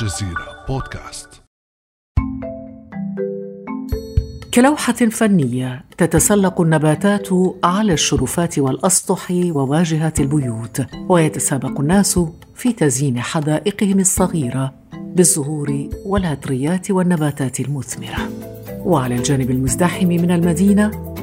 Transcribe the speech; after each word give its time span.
الجزيرة 0.00 0.64
بودكاست. 0.68 1.28
كلوحة 4.54 4.92
فنية 4.92 5.84
تتسلق 5.98 6.60
النباتات 6.60 7.28
على 7.64 7.92
الشرفات 7.92 8.58
والأسطح 8.58 9.30
وواجهات 9.30 10.20
البيوت 10.20 10.86
ويتسابق 11.08 11.80
الناس 11.80 12.20
في 12.54 12.72
تزيين 12.72 13.20
حدائقهم 13.20 14.00
الصغيرة 14.00 14.74
بالزهور 14.92 15.88
والعطريات 16.04 16.90
والنباتات 16.90 17.60
المثمرة. 17.60 18.30
وعلى 18.84 19.14
الجانب 19.14 19.50
المزدحم 19.50 20.06
من 20.06 20.30
المدينة 20.30 21.14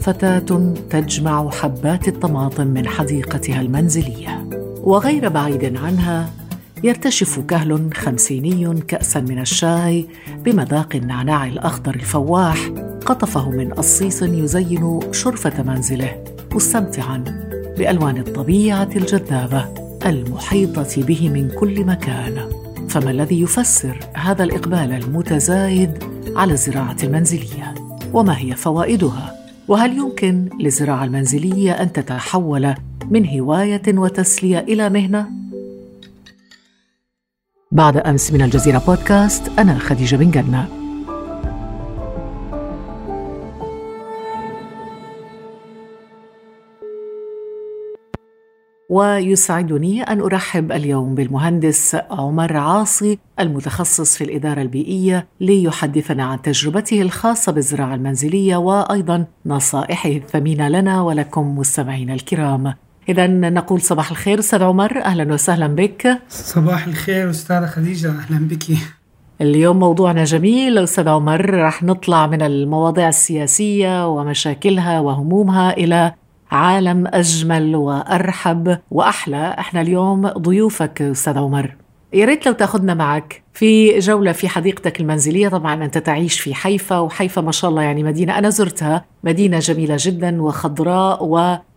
فتاة 0.00 0.74
تجمع 0.90 1.50
حبات 1.50 2.08
الطماطم 2.08 2.66
من 2.66 2.88
حديقتها 2.88 3.60
المنزلية 3.60 4.48
وغير 4.82 5.28
بعيد 5.28 5.76
عنها 5.76 6.39
يرتشف 6.84 7.38
كهل 7.38 7.90
خمسيني 7.94 8.80
كأسا 8.80 9.20
من 9.20 9.38
الشاي 9.38 10.06
بمذاق 10.44 10.96
النعناع 10.96 11.46
الأخضر 11.46 11.94
الفواح 11.94 12.70
قطفه 13.06 13.50
من 13.50 13.72
قصيص 13.72 14.22
يزين 14.22 15.00
شرفة 15.12 15.62
منزله 15.62 16.24
مستمتعا 16.52 17.24
بألوان 17.78 18.16
الطبيعة 18.16 18.88
الجذابة 18.96 19.64
المحيطة 20.06 21.02
به 21.02 21.28
من 21.28 21.48
كل 21.48 21.84
مكان 21.84 22.50
فما 22.88 23.10
الذي 23.10 23.40
يفسر 23.42 23.98
هذا 24.14 24.44
الإقبال 24.44 24.92
المتزايد 24.92 26.04
على 26.36 26.52
الزراعة 26.52 26.96
المنزلية؟ 27.04 27.74
وما 28.12 28.38
هي 28.38 28.56
فوائدها؟ 28.56 29.36
وهل 29.68 29.98
يمكن 29.98 30.48
للزراعة 30.60 31.04
المنزلية 31.04 31.72
أن 31.72 31.92
تتحول 31.92 32.74
من 33.10 33.40
هواية 33.40 33.82
وتسلية 33.88 34.58
إلى 34.58 34.88
مهنة؟ 34.88 35.40
بعد 37.72 37.96
أمس 37.96 38.32
من 38.32 38.42
الجزيرة 38.42 38.82
بودكاست 38.86 39.58
أنا 39.58 39.78
خديجة 39.78 40.16
بن 40.16 40.30
جنة. 40.30 40.68
ويسعدني 48.90 50.02
أن 50.02 50.20
أرحب 50.20 50.72
اليوم 50.72 51.14
بالمهندس 51.14 51.96
عمر 52.10 52.56
عاصي 52.56 53.18
المتخصص 53.40 54.16
في 54.16 54.24
الإدارة 54.24 54.62
البيئية 54.62 55.26
ليحدثنا 55.40 56.24
عن 56.24 56.42
تجربته 56.42 57.02
الخاصة 57.02 57.52
بالزراعة 57.52 57.94
المنزلية 57.94 58.56
وأيضا 58.56 59.26
نصائحه. 59.46 60.10
الثمينة 60.10 60.68
لنا 60.68 61.02
ولكم 61.02 61.58
مستمعينا 61.58 62.14
الكرام 62.14 62.74
إذا 63.08 63.26
نقول 63.26 63.80
صباح 63.80 64.10
الخير 64.10 64.38
أستاذ 64.38 64.62
عمر 64.62 65.02
أهلا 65.04 65.32
وسهلا 65.34 65.66
بك. 65.66 66.18
صباح 66.28 66.86
الخير 66.86 67.30
أستاذة 67.30 67.66
خديجة 67.66 68.08
أهلا 68.08 68.48
بك. 68.48 68.64
اليوم 69.40 69.78
موضوعنا 69.78 70.24
جميل 70.24 70.78
أستاذ 70.78 71.08
عمر 71.08 71.54
رح 71.54 71.82
نطلع 71.82 72.26
من 72.26 72.42
المواضيع 72.42 73.08
السياسية 73.08 74.08
ومشاكلها 74.08 75.00
وهمومها 75.00 75.72
إلى 75.72 76.12
عالم 76.50 77.06
أجمل 77.06 77.76
وأرحب 77.76 78.78
وأحلى. 78.90 79.54
إحنا 79.58 79.80
اليوم 79.80 80.26
ضيوفك 80.28 81.02
أستاذ 81.02 81.38
عمر. 81.38 81.76
يا 82.12 82.24
ريت 82.24 82.46
لو 82.46 82.52
تأخذنا 82.52 82.94
معك. 82.94 83.42
في 83.52 83.98
جولة 83.98 84.32
في 84.32 84.48
حديقتك 84.48 85.00
المنزلية 85.00 85.48
طبعا 85.48 85.84
أنت 85.84 85.98
تعيش 85.98 86.40
في 86.40 86.54
حيفا 86.54 86.98
وحيفا 86.98 87.40
ما 87.40 87.52
شاء 87.52 87.70
الله 87.70 87.82
يعني 87.82 88.02
مدينة 88.02 88.38
أنا 88.38 88.50
زرتها 88.50 89.04
مدينة 89.24 89.58
جميلة 89.58 89.96
جدا 89.98 90.42
وخضراء 90.42 91.24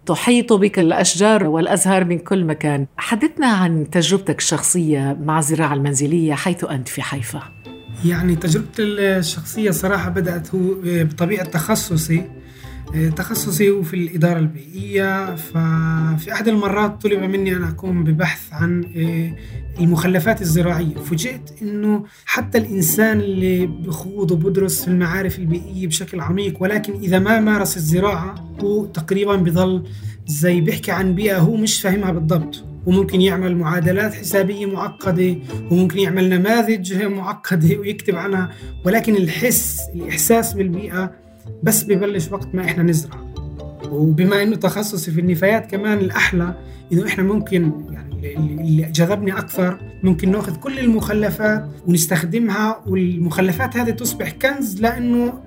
وتحيط 0.04 0.54
بك 0.54 0.80
الأشجار 0.80 1.48
والأزهار 1.48 2.06
من 2.06 2.20
كل 2.20 2.46
مكان. 2.46 2.86
حدثنا 2.98 3.48
عن 3.48 3.90
تجربتك 3.90 4.40
الشخصية 4.40 5.18
مع 5.22 5.40
الزراعة 5.40 5.74
المنزلية 5.74 6.34
حيث 6.34 6.64
أنت 6.64 6.88
في 6.88 7.02
حيفا. 7.02 7.42
يعني 8.06 8.36
تجربتي 8.36 8.84
الشخصية 8.84 9.72
صراحة 9.72 10.10
بدأت 10.10 10.56
هو 10.56 10.60
بطبيعة 10.84 11.46
تخصصي 11.46 12.24
تخصصي 13.16 13.70
هو 13.70 13.84
في 13.84 13.94
الإدارة 13.94 14.40
البيئية. 14.40 15.36
ففي 15.36 16.34
أحد 16.34 16.48
المرات 16.48 17.02
طلب 17.02 17.20
مني 17.20 17.56
أن 17.56 17.64
أقوم 17.64 18.04
ببحث 18.04 18.54
عن 18.54 18.84
المخلفات 19.80 20.42
الزراعية. 20.42 20.96
فوجئت 20.96 21.62
أنه 21.62 22.04
حتى 22.26 22.58
الإنسان 22.58 23.20
اللي 23.20 23.66
بخوض 23.66 24.32
وبدرس 24.32 24.82
في 24.82 24.88
المعارف 24.88 25.40
البيئية 25.40 25.88
بشكل 25.88 26.22
عميق 26.22 26.58
ولكن 26.60 26.94
إذا 26.94 27.20
ما 27.20 27.40
مارس 27.40 27.78
الزراعة 27.78 28.36
هو 28.60 28.86
تقريبا 28.86 29.36
بضل 29.36 29.84
زي 30.28 30.62
بيحكي 30.62 30.92
عن 30.92 31.16
بيئة 31.16 31.38
هو 31.38 31.56
مش 31.56 31.82
فاهمها 31.82 32.12
بالضبط. 32.12 32.64
وممكن 32.86 33.22
يعمل 33.22 33.56
معادلات 33.58 34.14
حسابية 34.14 34.66
معقدة 34.66 35.36
وممكن 35.72 36.00
يعمل 36.00 36.30
نماذج 36.30 37.04
معقدة 37.04 37.76
ويكتب 37.80 38.16
عنها 38.16 38.52
ولكن 38.86 39.16
الحس 39.16 39.80
الإحساس 39.96 40.54
بالبيئة 40.54 41.12
بس 41.64 41.84
ببلش 41.84 42.32
وقت 42.32 42.56
ما 42.56 42.66
إحنا 42.66 42.84
نزرع. 42.84 43.24
وبما 43.92 44.44
إنه 44.44 44.56
تخصصي 44.56 45.12
في 45.12 45.20
النفايات 45.20 45.72
كمان 45.72 45.98
الأحلى 45.98 46.54
إنه 46.94 47.06
إحنا 47.08 47.24
ممكن 47.24 47.72
يعني 47.92 48.03
اللي 48.26 48.92
جذبني 48.92 49.38
أكثر 49.38 49.78
ممكن 50.04 50.32
ناخذ 50.32 50.56
كل 50.56 50.80
المخلفات 50.80 51.70
ونستخدمها 51.88 52.84
والمخلفات 52.88 53.78
هذه 53.78 53.90
تصبح 53.90 54.32
كنز 54.32 54.82
لأنه 54.82 55.44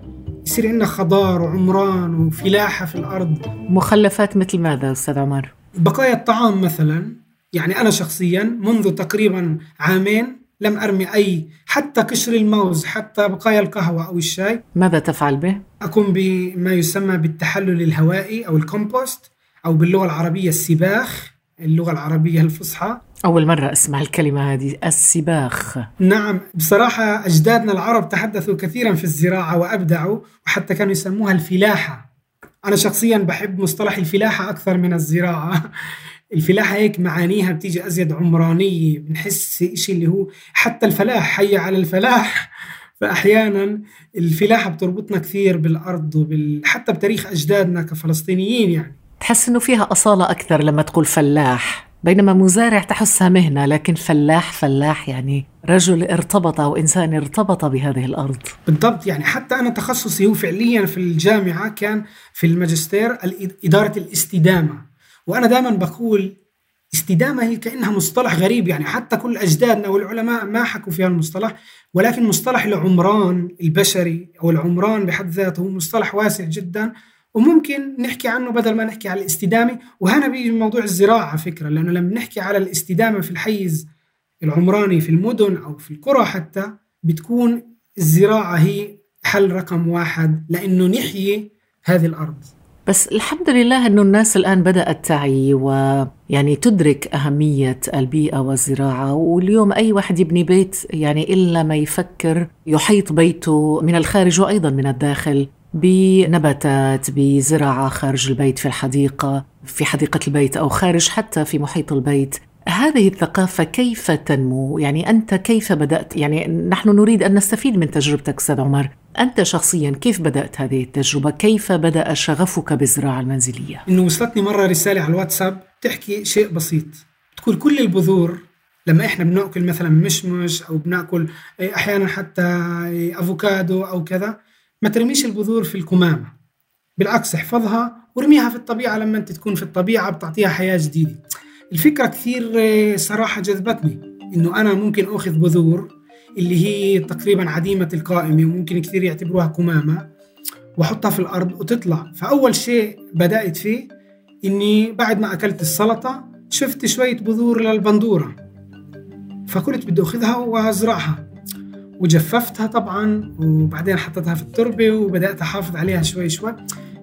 يصير 0.46 0.68
عندنا 0.68 0.86
خضار 0.86 1.42
وعمران 1.42 2.14
وفلاحة 2.14 2.86
في 2.86 2.94
الأرض. 2.94 3.38
مخلفات 3.68 4.36
مثل 4.36 4.58
ماذا 4.58 4.92
أستاذ 4.92 5.18
عمر؟ 5.18 5.52
بقايا 5.74 6.14
الطعام 6.14 6.60
مثلا 6.60 7.16
يعني 7.52 7.80
أنا 7.80 7.90
شخصيا 7.90 8.42
منذ 8.42 8.90
تقريبا 8.90 9.58
عامين 9.80 10.36
لم 10.60 10.78
أرمي 10.78 11.14
أي 11.14 11.48
حتى 11.66 12.00
قشر 12.00 12.32
الموز 12.32 12.84
حتى 12.84 13.28
بقايا 13.28 13.60
القهوة 13.60 14.06
أو 14.06 14.18
الشاي. 14.18 14.62
ماذا 14.74 14.98
تفعل 14.98 15.36
به؟ 15.36 15.60
أقوم 15.82 16.12
بما 16.12 16.72
يسمى 16.72 17.16
بالتحلل 17.16 17.82
الهوائي 17.82 18.46
أو 18.46 18.56
الكومبوست 18.56 19.30
أو 19.66 19.72
باللغة 19.72 20.04
العربية 20.04 20.48
السباخ. 20.48 21.35
اللغة 21.60 21.92
العربية 21.92 22.40
الفصحى. 22.40 23.00
أول 23.24 23.46
مرة 23.46 23.72
أسمع 23.72 24.00
الكلمة 24.00 24.52
هذه 24.52 24.76
السباخ. 24.84 25.78
نعم 25.98 26.40
بصراحة 26.54 27.26
أجدادنا 27.26 27.72
العرب 27.72 28.08
تحدثوا 28.08 28.56
كثيرا 28.56 28.94
في 28.94 29.04
الزراعة 29.04 29.58
وأبدعوا 29.58 30.20
وحتى 30.46 30.74
كانوا 30.74 30.92
يسموها 30.92 31.32
الفلاحة. 31.32 32.16
أنا 32.64 32.76
شخصيا 32.76 33.18
بحب 33.18 33.60
مصطلح 33.60 33.96
الفلاحة 33.96 34.50
أكثر 34.50 34.76
من 34.76 34.92
الزراعة. 34.92 35.62
الفلاحة 36.34 36.76
هيك 36.76 37.00
معانيها 37.00 37.52
بتيجي 37.52 37.86
أزيد 37.86 38.12
عمرانية 38.12 38.98
بنحس 38.98 39.62
إشي 39.62 39.92
اللي 39.92 40.06
هو 40.06 40.28
حتى 40.52 40.86
الفلاح 40.86 41.22
حي 41.22 41.56
على 41.56 41.78
الفلاح. 41.78 42.50
فأحيانا 43.00 43.80
الفلاحة 44.16 44.70
بتربطنا 44.70 45.18
كثير 45.18 45.56
بالأرض 45.56 46.16
وبال... 46.16 46.60
حتى 46.64 46.92
بتاريخ 46.92 47.26
أجدادنا 47.26 47.82
كفلسطينيين 47.82 48.70
يعني. 48.70 48.96
تحس 49.26 49.48
إنه 49.48 49.58
فيها 49.58 49.88
أصالة 49.92 50.30
أكثر 50.30 50.62
لما 50.62 50.82
تقول 50.82 51.04
فلاح. 51.04 51.88
بينما 52.04 52.32
مزارع 52.32 52.82
تحسها 52.82 53.28
مهنة 53.28 53.66
لكن 53.66 53.94
فلاح 53.94 54.52
فلاح 54.52 55.08
يعني 55.08 55.46
رجل 55.68 56.04
ارتبط 56.04 56.60
أو 56.60 56.76
إنسان 56.76 57.14
ارتبط 57.14 57.64
بهذه 57.64 58.04
الأرض. 58.04 58.36
بالضبط. 58.66 59.06
يعني 59.06 59.24
حتى 59.24 59.54
أنا 59.54 59.70
تخصصي 59.70 60.26
هو 60.26 60.34
فعليا 60.34 60.86
في 60.86 60.96
الجامعة 60.96 61.68
كان 61.68 62.04
في 62.32 62.46
الماجستير 62.46 63.18
إدارة 63.64 63.98
الاستدامة. 63.98 64.82
وأنا 65.26 65.46
دائما 65.46 65.70
بقول 65.70 66.36
استدامة 66.94 67.42
هي 67.42 67.56
كأنها 67.56 67.90
مصطلح 67.90 68.34
غريب. 68.34 68.68
يعني 68.68 68.84
حتى 68.84 69.16
كل 69.16 69.36
أجدادنا 69.36 69.88
والعلماء 69.88 70.44
ما 70.44 70.64
حكوا 70.64 70.92
في 70.92 71.06
المصطلح 71.06 71.54
ولكن 71.94 72.24
مصطلح 72.24 72.64
العمران 72.64 73.48
البشري 73.62 74.32
أو 74.42 74.50
العمران 74.50 75.06
بحد 75.06 75.30
ذاته 75.30 75.60
هو 75.60 75.68
مصطلح 75.68 76.14
واسع 76.14 76.44
جدا. 76.44 76.92
وممكن 77.36 77.96
نحكي 78.02 78.28
عنه 78.28 78.50
بدل 78.50 78.74
ما 78.74 78.84
نحكي 78.84 79.08
على 79.08 79.20
الاستدامة. 79.20 79.78
وهنا 80.00 80.28
بيجي 80.28 80.50
موضوع 80.50 80.84
الزراعة 80.84 81.36
فكرة 81.36 81.68
لأنه 81.68 81.92
لما 81.92 82.14
نحكي 82.14 82.40
على 82.40 82.58
الاستدامة 82.58 83.20
في 83.20 83.30
الحيز 83.30 83.86
العمراني 84.42 85.00
في 85.00 85.08
المدن 85.08 85.56
أو 85.56 85.76
في 85.76 85.90
القرى 85.90 86.24
حتى 86.24 86.72
بتكون 87.02 87.62
الزراعة 87.98 88.56
هي 88.56 88.98
حل 89.22 89.50
رقم 89.52 89.88
واحد 89.88 90.46
لأنه 90.48 90.86
نحيي 90.86 91.52
هذه 91.84 92.06
الأرض. 92.06 92.44
بس 92.86 93.08
الحمد 93.08 93.50
لله 93.50 93.86
إنه 93.86 94.02
الناس 94.02 94.36
الآن 94.36 94.62
بدأت 94.62 95.06
تعي 95.06 95.54
ويعني 95.54 96.56
تدرك 96.56 97.14
أهمية 97.14 97.80
البيئة 97.94 98.38
والزراعة. 98.38 99.14
واليوم 99.14 99.72
أي 99.72 99.92
واحد 99.92 100.18
يبني 100.18 100.44
بيت 100.44 100.76
يعني 100.90 101.32
إلا 101.34 101.62
ما 101.62 101.76
يفكر 101.76 102.46
يحيط 102.66 103.12
بيته 103.12 103.80
من 103.80 103.94
الخارج 103.94 104.40
وأيضا 104.40 104.70
من 104.70 104.86
الداخل. 104.86 105.48
بنباتات 105.76 107.10
بزراعة 107.10 107.88
خارج 107.88 108.28
البيت 108.28 108.58
في 108.58 108.66
الحديقة 108.66 109.44
في 109.64 109.84
حديقة 109.84 110.20
البيت 110.26 110.56
أو 110.56 110.68
خارج 110.68 111.08
حتى 111.08 111.44
في 111.44 111.58
محيط 111.58 111.92
البيت 111.92 112.36
هذه 112.68 113.08
الثقافة 113.08 113.64
كيف 113.64 114.10
تنمو؟ 114.10 114.78
يعني 114.78 115.10
أنت 115.10 115.34
كيف 115.34 115.72
بدأت؟ 115.72 116.16
يعني 116.16 116.46
نحن 116.46 116.88
نريد 116.88 117.22
أن 117.22 117.34
نستفيد 117.34 117.78
من 117.78 117.90
تجربتك 117.90 118.38
أستاذ 118.40 118.60
عمر 118.60 118.88
أنت 119.18 119.42
شخصيا 119.42 119.90
كيف 119.90 120.20
بدأت 120.20 120.60
هذه 120.60 120.82
التجربة؟ 120.82 121.30
كيف 121.30 121.72
بدأ 121.72 122.14
شغفك 122.14 122.72
بالزراعة 122.72 123.20
المنزلية؟ 123.20 123.82
إنه 123.88 124.02
وصلتني 124.02 124.42
مرة 124.42 124.66
رسالة 124.66 125.00
على 125.00 125.10
الواتساب 125.10 125.62
تحكي 125.80 126.24
شيء 126.24 126.48
بسيط 126.48 126.86
تقول 127.36 127.58
كل 127.58 127.78
البذور 127.78 128.38
لما 128.86 129.04
إحنا 129.04 129.24
بنأكل 129.24 129.64
مثلا 129.64 129.88
مشمش 129.88 130.62
أو 130.62 130.76
بنأكل 130.78 131.28
أحيانا 131.60 132.06
حتى 132.06 132.42
أفوكادو 133.16 133.82
أو 133.82 134.04
كذا 134.04 134.45
ما 134.86 134.92
ترميش 134.92 135.24
البذور 135.24 135.64
في 135.64 135.74
الكمامة. 135.74 136.32
بالعكس 136.98 137.34
احفظها 137.34 137.96
وارميها 138.16 138.48
في 138.48 138.56
الطبيعة 138.56 138.98
لما 138.98 139.18
أنت 139.18 139.32
تكون 139.32 139.54
في 139.54 139.62
الطبيعة 139.62 140.10
بتعطيها 140.10 140.48
حياة 140.48 140.76
جديدة. 140.76 141.22
الفكرة 141.72 142.06
كثير 142.06 142.42
صراحة 142.96 143.40
جذبتني 143.42 144.18
إنه 144.34 144.60
أنا 144.60 144.74
ممكن 144.74 145.14
أخذ 145.14 145.30
بذور 145.30 145.88
اللي 146.38 146.66
هي 146.66 146.98
تقريبا 146.98 147.50
عديمة 147.50 147.88
القائمة 147.94 148.44
وممكن 148.44 148.82
كثير 148.82 149.02
يعتبروها 149.02 149.46
كمامة 149.46 150.08
وأحطها 150.78 151.10
في 151.10 151.18
الأرض 151.18 151.60
وتطلع. 151.60 152.12
فأول 152.14 152.54
شيء 152.54 152.98
بدأت 153.14 153.56
فيه 153.56 153.88
إني 154.44 154.92
بعد 154.92 155.20
ما 155.20 155.32
أكلت 155.32 155.60
السلطة 155.60 156.28
شفت 156.50 156.86
شوية 156.86 157.16
بذور 157.16 157.62
للبندورة. 157.62 158.36
فكنت 159.48 159.86
بدي 159.86 160.02
أخذها 160.02 160.36
وأزرعها. 160.36 161.25
وجففتها 162.00 162.66
طبعا 162.66 163.34
وبعدين 163.38 163.96
حطيتها 163.96 164.34
في 164.34 164.42
التربة 164.42 164.90
وبدأت 164.90 165.40
أحافظ 165.40 165.76
عليها 165.76 166.02
شوي 166.02 166.28
شوي. 166.28 166.56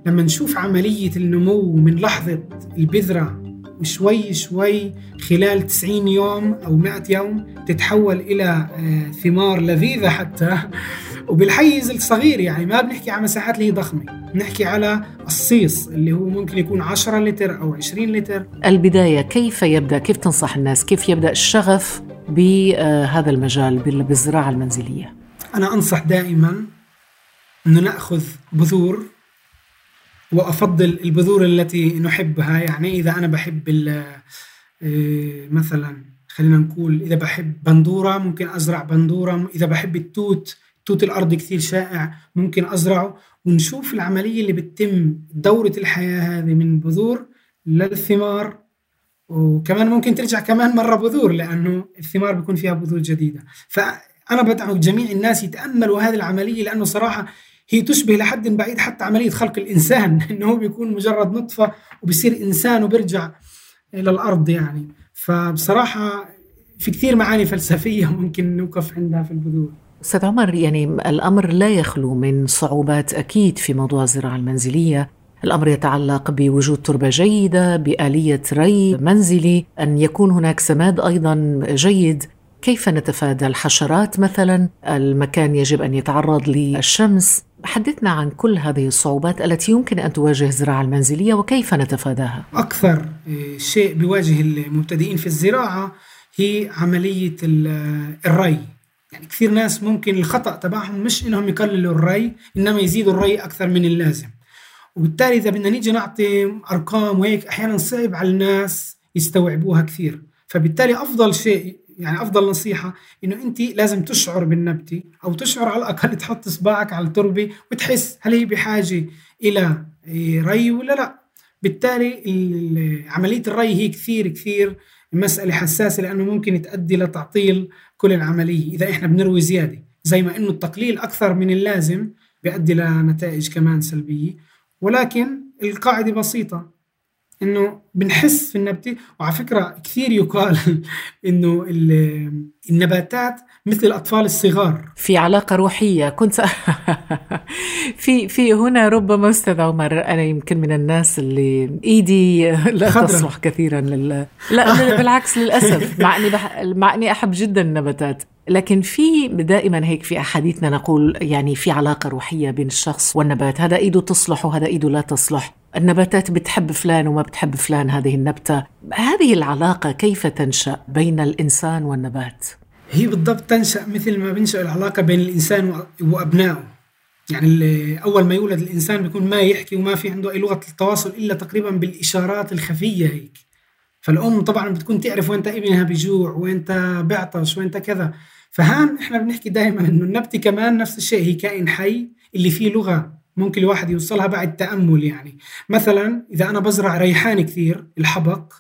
لما 0.06 0.22
نشوف 0.22 0.58
عملية 0.58 1.12
النمو 1.16 1.76
من 1.76 1.96
لحظة 1.96 2.40
البذرة 2.78 3.40
وشوي 3.80 4.34
شوي 4.34 4.94
خلال 5.30 5.68
90 5.68 6.08
يوم 6.08 6.54
أو 6.54 6.78
100 6.78 7.04
يوم 7.10 7.46
تتحول 7.68 8.20
إلى 8.20 8.44
آه، 8.44 9.12
ثمار 9.12 9.62
لذيذة 9.62 10.10
حتى. 10.10 10.58
وبالحيز 11.28 11.92
الصغير 11.92 12.40
يعني 12.40 12.66
ما 12.66 12.82
بنحكي 12.82 13.12
على 13.12 13.24
مساحات 13.24 13.56
اللي 13.56 13.66
هي 13.66 13.72
ضخمة 13.72 14.04
بنحكي 14.34 14.66
على 14.66 15.02
الصيص 15.28 15.88
اللي 15.88 16.12
هو 16.12 16.30
ممكن 16.30 16.58
يكون 16.58 16.82
10 16.82 17.20
لتر 17.20 17.62
أو 17.62 17.74
20 17.74 18.12
لتر. 18.12 18.46
البداية 18.66 19.22
كيف 19.22 19.64
يبدأ؟ 19.64 19.98
كيف 19.98 20.18
تنصح 20.18 20.56
الناس؟ 20.56 20.86
كيف 20.86 21.10
يبدأ 21.10 21.32
الشغف 21.32 22.02
بهذا 22.30 23.30
المجال 23.30 23.80
بالزراعة 23.80 24.50
المنزلية. 24.50 25.16
أنا 25.56 25.74
أنصح 25.74 26.04
دائما 26.04 26.66
إنه 27.68 27.80
نأخذ 27.80 28.24
بذور 28.52 29.06
وأفضل 30.32 31.00
البذور 31.04 31.46
التي 31.46 32.00
نحبها. 32.00 32.60
يعني 32.60 33.00
إذا 33.00 33.12
أنا 33.12 33.28
بحب 33.28 33.88
آه، 34.82 35.48
مثلا 35.52 36.04
خلينا 36.28 36.58
نقول 36.58 37.02
إذا 37.02 37.16
بحب 37.16 37.64
بندورة 37.64 38.18
ممكن 38.18 38.50
أزرع 38.50 38.84
بندورة 38.84 39.50
إذا 39.56 39.66
بحب 39.66 39.96
التوت 39.96 40.58
توت 40.86 41.04
الأرض 41.04 41.34
كثير 41.34 41.60
شائع 41.60 42.14
ممكن 42.36 42.66
أزرعه. 42.66 43.18
ونشوف 43.46 43.94
العملية 43.94 44.42
اللي 44.42 44.54
بتتم 44.54 45.16
دورة 45.34 45.74
الحياة 45.78 46.22
هذه 46.22 46.54
من 46.54 46.80
بذور 46.80 47.26
للثمار 47.66 48.63
وكمان 49.34 49.90
ممكن 49.90 50.16
ترجع 50.16 50.40
كمان 50.40 50.76
مرة 50.76 50.96
بذور 50.96 51.32
لأنه 51.32 51.86
الثمار 52.00 52.34
بيكون 52.34 52.56
فيها 52.56 52.74
بذور 52.74 53.00
جديدة. 53.00 53.44
فأنا 53.68 54.42
بدعو 54.42 54.78
جميع 54.78 55.12
الناس 55.12 55.44
يتأملوا 55.44 56.02
هذه 56.02 56.16
العملية 56.16 56.64
لأنه 56.64 56.84
صراحة 56.84 57.26
هي 57.70 57.82
تشبه 57.82 58.16
لحد 58.16 58.48
بعيد 58.48 58.78
حتى 58.78 59.04
عملية 59.04 59.30
خلق 59.30 59.60
الإنسان. 59.60 60.22
إنه 60.32 60.46
هو 60.46 60.56
بيكون 60.56 60.94
مجرد 60.94 61.34
نطفة 61.34 61.72
وبصير 62.02 62.38
إنسان 62.42 62.84
وبيرجع 62.84 63.32
إلى 63.94 64.12
الأرض 64.12 64.50
يعني. 64.50 64.88
فبصراحة 65.14 66.30
في 66.80 66.92
كثير 66.92 67.16
معاني 67.16 67.46
فلسفية 67.46 68.06
ممكن 68.22 68.58
نوقف 68.58 68.98
عندها 68.98 69.24
في 69.24 69.32
البذور. 69.32 69.72
أستاذ 70.02 70.26
عمر 70.26 70.56
يعني 70.56 70.84
الأمر 70.86 71.48
لا 71.48 71.70
يخلو 71.70 72.14
من 72.14 72.48
صعوبات 72.48 73.14
أكيد 73.14 73.58
في 73.58 73.74
موضوع 73.74 74.04
الزراعة 74.04 74.36
المنزلية. 74.36 75.10
الأمر 75.44 75.68
يتعلق 75.68 76.32
بوجود 76.32 76.82
تربة 76.82 77.10
جيدة 77.10 77.78
بآلية 77.78 78.42
ري 78.54 78.98
منزلي 78.98 79.66
أن 79.80 79.98
يكون 79.98 80.32
هناك 80.32 80.60
سماد 80.60 81.00
أيضا 81.00 81.62
جيد. 81.70 82.24
كيف 82.62 82.90
نتفادى 82.90 83.48
الحشرات 83.48 84.20
مثلا؟ 84.20 84.70
المكان 84.88 85.56
يجب 85.56 85.82
أن 85.82 85.94
يتعرض 85.94 86.50
للشمس. 86.50 87.44
حدثنا 87.64 88.10
عن 88.10 88.30
كل 88.30 88.58
هذه 88.58 88.88
الصعوبات 88.88 89.42
التي 89.42 89.72
يمكن 89.72 90.00
أن 90.00 90.14
تواجه 90.14 90.48
الزراعة 90.48 90.82
المنزلية 90.82 91.34
وكيف 91.34 91.74
نتفاداها؟ 91.74 92.44
أكثر 92.54 93.06
شيء 93.58 93.94
بيواجه 93.94 94.42
المبتدئين 94.42 95.18
في 95.18 95.28
الزراعة 95.28 95.92
هي 96.36 96.70
عملية 96.78 97.36
الري. 98.26 98.60
يعني 99.12 99.26
كثير 99.30 99.52
ناس 99.52 99.84
ممكن 99.84 100.16
الخطأ 100.16 100.56
تبعهم 100.56 101.00
مش 101.00 101.28
إنهم 101.28 101.50
يقللوا 101.50 101.94
الري 101.94 102.32
إنما 102.58 102.80
يزيدوا 102.80 103.14
الري 103.14 103.36
أكثر 103.36 103.68
من 103.68 103.86
اللازم. 103.86 104.28
وبالتالي 104.96 105.38
إذا 105.38 105.50
بدنا 105.50 105.70
نيجي 105.70 105.92
نعطي 105.92 106.46
أرقام 106.72 107.20
وهيك 107.20 107.46
أحيانا 107.48 107.78
صعب 107.78 108.16
على 108.16 108.30
الناس 108.30 108.98
يستوعبوها 109.16 109.82
كثير. 109.82 110.22
فبالتالي 110.48 110.96
أفضل 111.02 111.36
شيء 111.36 111.80
يعني 112.00 112.22
أفضل 112.22 112.50
نصيحة 112.50 112.94
إنه 113.24 113.44
أنت 113.44 113.62
لازم 113.62 114.04
تشعر 114.04 114.44
بالنبتة 114.44 115.04
أو 115.24 115.34
تشعر 115.34 115.68
على 115.68 115.78
الأقل 115.78 116.18
تحط 116.18 116.48
اصبعك 116.48 116.94
على 116.94 117.08
التربة 117.08 117.50
وتحس 117.72 118.18
هل 118.22 118.34
هي 118.34 118.46
بحاجة 118.46 119.06
إلى 119.44 119.86
ري 120.46 120.72
ولا 120.72 120.94
لا. 120.94 121.20
بالتالي 121.62 123.06
عملية 123.10 123.44
الري 123.48 123.76
هي 123.76 123.90
كثير 123.90 124.28
كثير 124.28 124.76
مسألة 125.14 125.54
حساسة 125.54 126.04
لأنه 126.04 126.24
ممكن 126.24 126.62
تؤدي 126.62 126.98
لتعطيل 126.98 127.70
كل 127.98 128.14
العملية. 128.14 128.74
إذا 128.74 128.90
إحنا 128.90 129.08
بنروي 129.08 129.42
زيادة 129.42 129.84
زي 130.04 130.22
ما 130.22 130.38
إنه 130.38 130.50
التقليل 130.50 130.98
أكثر 130.98 131.34
من 131.34 131.50
اللازم 131.50 132.10
بيؤدي 132.44 132.74
لنتائج 132.74 133.54
كمان 133.54 133.82
سلبية. 133.82 134.53
ولكن 134.84 135.44
القاعدة 135.64 136.12
بسيطة. 136.12 136.73
إنه 137.42 137.82
بنحس 137.96 138.52
في 138.52 138.58
النبتة 138.58 138.96
وعلى 139.20 139.34
فكرة 139.34 139.76
كثير 139.84 140.12
يقال 140.12 140.58
إنه 141.28 141.66
النباتات 142.70 143.36
مثل 143.66 143.88
الأطفال 143.88 144.26
الصغار. 144.26 144.86
في 144.96 145.18
علاقة 145.18 145.56
روحية. 145.56 146.10
كنت 146.10 146.42
في 147.98 148.28
في 148.28 148.54
هنا 148.54 148.90
ربما 148.90 149.30
أستاذ 149.30 149.62
عمر 149.62 150.06
أنا 150.06 150.22
يمكن 150.24 150.58
من 150.58 150.72
الناس 150.72 151.20
اللي 151.20 151.80
إيدي 151.84 152.52
لا 152.80 152.90
خضرة. 152.90 153.06
تصلح 153.06 153.38
كثيرا 153.38 153.82
لل... 153.82 154.26
لا 154.52 154.98
بالعكس 154.98 155.38
للأسف. 155.38 156.00
مع 156.00 156.18
إني 156.18 156.30
بح... 156.30 156.62
مع 156.64 156.94
إني 156.94 157.12
أحب 157.12 157.32
جدا 157.34 157.62
النباتات. 157.62 158.24
لكن 158.50 158.82
في 158.82 159.28
دائما 159.28 159.86
هيك 159.86 160.04
في 160.04 160.20
أحاديثنا 160.20 160.70
نقول 160.70 161.18
يعني 161.22 161.56
في 161.56 161.72
علاقة 161.72 162.10
روحية 162.10 162.52
بين 162.52 162.68
الشخص 162.68 163.16
والنبات. 163.16 163.62
هذا 163.62 163.78
إيده 163.78 164.02
تصلح 164.02 164.46
وهذا 164.46 164.66
إيده 164.66 164.90
لا 164.90 165.02
تصلح. 165.02 165.63
النباتات 165.78 166.32
بتحب 166.32 166.72
فلان 166.72 167.08
وما 167.08 167.22
بتحب 167.22 167.56
فلان 167.56 167.90
هذه 167.90 168.16
النبتة. 168.16 168.66
هذه 168.94 169.34
العلاقة 169.34 169.92
كيف 169.92 170.28
تنشأ 170.28 170.80
بين 170.88 171.20
الإنسان 171.20 171.84
والنبات؟ 171.84 172.48
هي 172.92 173.08
بالضبط 173.08 173.42
تنشأ 173.42 173.86
مثل 173.88 174.20
ما 174.20 174.32
بنشأ 174.32 174.62
العلاقة 174.62 175.02
بين 175.02 175.20
الإنسان 175.20 175.84
وأبنائه. 176.02 176.64
يعني 177.30 177.98
أول 178.04 178.24
ما 178.24 178.36
يولد 178.36 178.60
الإنسان 178.62 179.02
بيكون 179.02 179.30
ما 179.30 179.40
يحكي 179.40 179.76
وما 179.76 179.96
في 179.96 180.10
عنده 180.10 180.32
أي 180.32 180.40
لغة 180.40 180.60
التواصل 180.70 181.10
إلا 181.10 181.34
تقريبا 181.34 181.70
بالإشارات 181.70 182.52
الخفية 182.54 183.08
هيك. 183.08 183.38
فالأم 184.02 184.42
طبعا 184.42 184.70
بتكون 184.70 185.02
تعرف 185.02 185.30
وين 185.30 185.40
ابنها 185.48 185.84
بجوع 185.84 186.32
وين 186.32 186.64
بعطش 187.02 187.58
وين 187.58 187.70
كذا 187.70 188.14
فهان 188.52 188.98
إحنا 188.98 189.18
بنحكي 189.18 189.50
دائما 189.50 189.82
إنه 189.82 190.04
النبتة 190.04 190.40
كمان 190.40 190.78
نفس 190.78 190.98
الشيء 190.98 191.24
هي 191.24 191.34
كائن 191.34 191.68
حي 191.68 192.08
اللي 192.36 192.50
فيه 192.50 192.74
لغة. 192.74 193.23
ممكن 193.38 193.62
الواحد 193.62 193.90
يوصلها 193.90 194.28
بعد 194.28 194.56
تأمل 194.56 195.04
يعني. 195.04 195.38
مثلا 195.70 196.26
إذا 196.34 196.50
أنا 196.50 196.60
بزرع 196.60 196.98
ريحان 196.98 197.42
كثير 197.42 197.88
الحبق 197.98 198.54